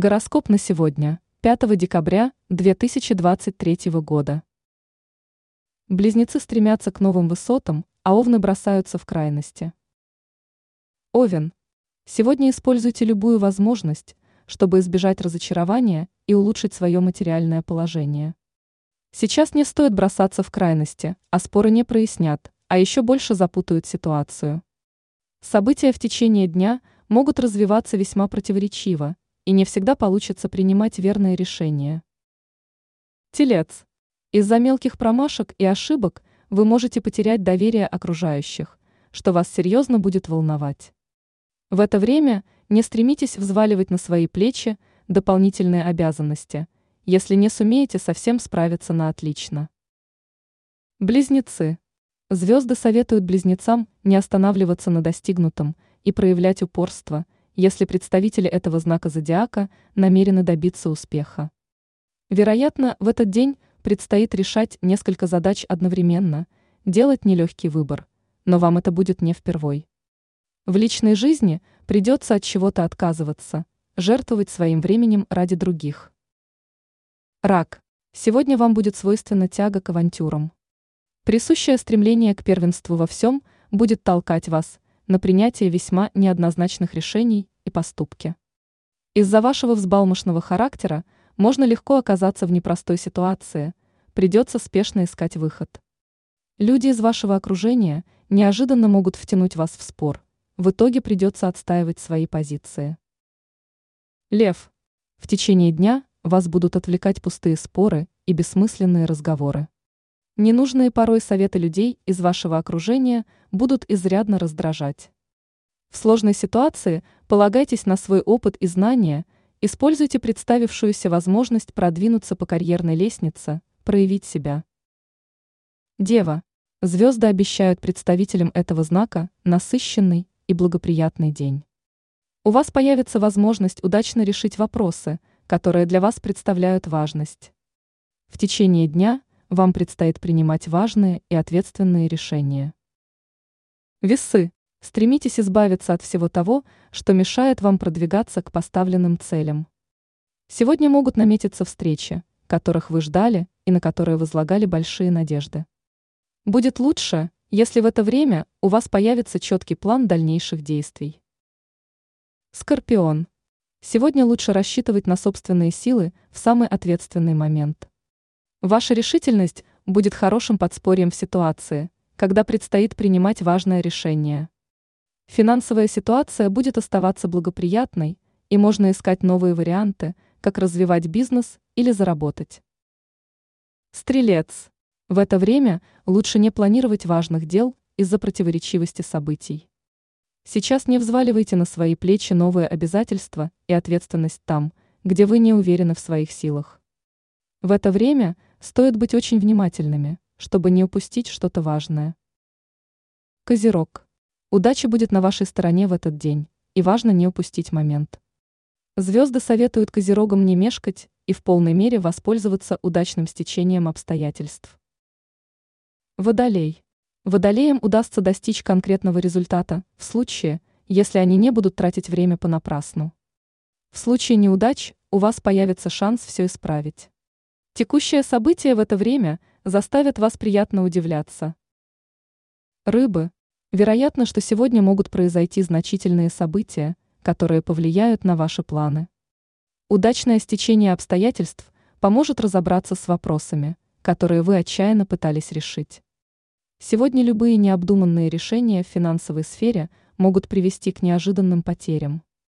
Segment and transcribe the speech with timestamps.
[0.00, 4.44] Гороскоп на сегодня, 5 декабря 2023 года.
[5.88, 9.72] Близнецы стремятся к новым высотам, а овны бросаются в крайности.
[11.12, 11.52] Овен.
[12.04, 14.14] Сегодня используйте любую возможность,
[14.46, 18.36] чтобы избежать разочарования и улучшить свое материальное положение.
[19.10, 24.62] Сейчас не стоит бросаться в крайности, а споры не прояснят, а еще больше запутают ситуацию.
[25.40, 29.16] События в течение дня могут развиваться весьма противоречиво,
[29.48, 32.02] и не всегда получится принимать верные решения.
[33.32, 33.86] Телец.
[34.30, 38.78] Из-за мелких промашек и ошибок вы можете потерять доверие окружающих,
[39.10, 40.92] что вас серьезно будет волновать.
[41.70, 44.76] В это время не стремитесь взваливать на свои плечи
[45.08, 46.68] дополнительные обязанности,
[47.06, 49.70] если не сумеете совсем справиться на отлично.
[51.00, 51.78] Близнецы.
[52.28, 57.24] Звезды советуют близнецам не останавливаться на достигнутом и проявлять упорство–
[57.58, 61.50] если представители этого знака зодиака намерены добиться успеха.
[62.30, 66.46] Вероятно, в этот день предстоит решать несколько задач одновременно,
[66.84, 68.06] делать нелегкий выбор,
[68.44, 69.88] но вам это будет не впервой.
[70.66, 76.12] В личной жизни придется от чего-то отказываться, жертвовать своим временем ради других.
[77.42, 77.82] Рак.
[78.12, 80.52] Сегодня вам будет свойственна тяга к авантюрам.
[81.24, 84.78] Присущее стремление к первенству во всем будет толкать вас–
[85.08, 88.36] на принятие весьма неоднозначных решений и поступки.
[89.14, 91.04] Из-за вашего взбалмошного характера
[91.36, 93.74] можно легко оказаться в непростой ситуации,
[94.12, 95.80] придется спешно искать выход.
[96.58, 100.22] Люди из вашего окружения неожиданно могут втянуть вас в спор,
[100.58, 102.98] в итоге придется отстаивать свои позиции.
[104.30, 104.70] Лев.
[105.16, 109.68] В течение дня вас будут отвлекать пустые споры и бессмысленные разговоры.
[110.40, 115.10] Ненужные порой советы людей из вашего окружения будут изрядно раздражать.
[115.90, 119.26] В сложной ситуации полагайтесь на свой опыт и знания,
[119.60, 124.62] используйте представившуюся возможность продвинуться по карьерной лестнице, проявить себя.
[125.98, 126.44] Дева.
[126.82, 131.64] Звезды обещают представителям этого знака насыщенный и благоприятный день.
[132.44, 137.52] У вас появится возможность удачно решить вопросы, которые для вас представляют важность.
[138.28, 142.74] В течение дня вам предстоит принимать важные и ответственные решения.
[144.02, 144.52] Весы.
[144.80, 149.66] Стремитесь избавиться от всего того, что мешает вам продвигаться к поставленным целям.
[150.46, 155.66] Сегодня могут наметиться встречи, которых вы ждали и на которые возлагали большие надежды.
[156.44, 161.20] Будет лучше, если в это время у вас появится четкий план дальнейших действий.
[162.52, 163.26] Скорпион.
[163.80, 167.88] Сегодня лучше рассчитывать на собственные силы в самый ответственный момент.
[168.60, 174.48] Ваша решительность будет хорошим подспорьем в ситуации, когда предстоит принимать важное решение.
[175.26, 178.18] Финансовая ситуация будет оставаться благоприятной,
[178.50, 182.60] и можно искать новые варианты, как развивать бизнес или заработать.
[183.92, 184.70] Стрелец.
[185.08, 189.68] В это время лучше не планировать важных дел из-за противоречивости событий.
[190.42, 194.72] Сейчас не взваливайте на свои плечи новые обязательства и ответственность там,
[195.04, 196.80] где вы не уверены в своих силах.
[197.62, 202.16] В это время– Стоит быть очень внимательными, чтобы не упустить что-то важное.
[203.44, 204.06] Козерог.
[204.50, 208.20] Удача будет на вашей стороне в этот день, и важно не упустить момент.
[208.96, 214.80] Звезды советуют козерогам не мешкать и в полной мере воспользоваться удачным стечением обстоятельств.
[216.16, 216.82] Водолей.
[217.24, 223.12] Водолеям удастся достичь конкретного результата в случае, если они не будут тратить время понапрасну.
[223.92, 227.10] В случае неудач у вас появится шанс все исправить.
[227.78, 231.54] Текущее событие в это время заставит вас приятно удивляться.
[232.84, 233.30] Рыбы.
[233.70, 239.06] Вероятно, что сегодня могут произойти значительные события, которые повлияют на ваши планы.
[239.88, 246.02] Удачное стечение обстоятельств поможет разобраться с вопросами, которые вы отчаянно пытались решить.
[246.80, 252.24] Сегодня любые необдуманные решения в финансовой сфере могут привести к неожиданным потерям.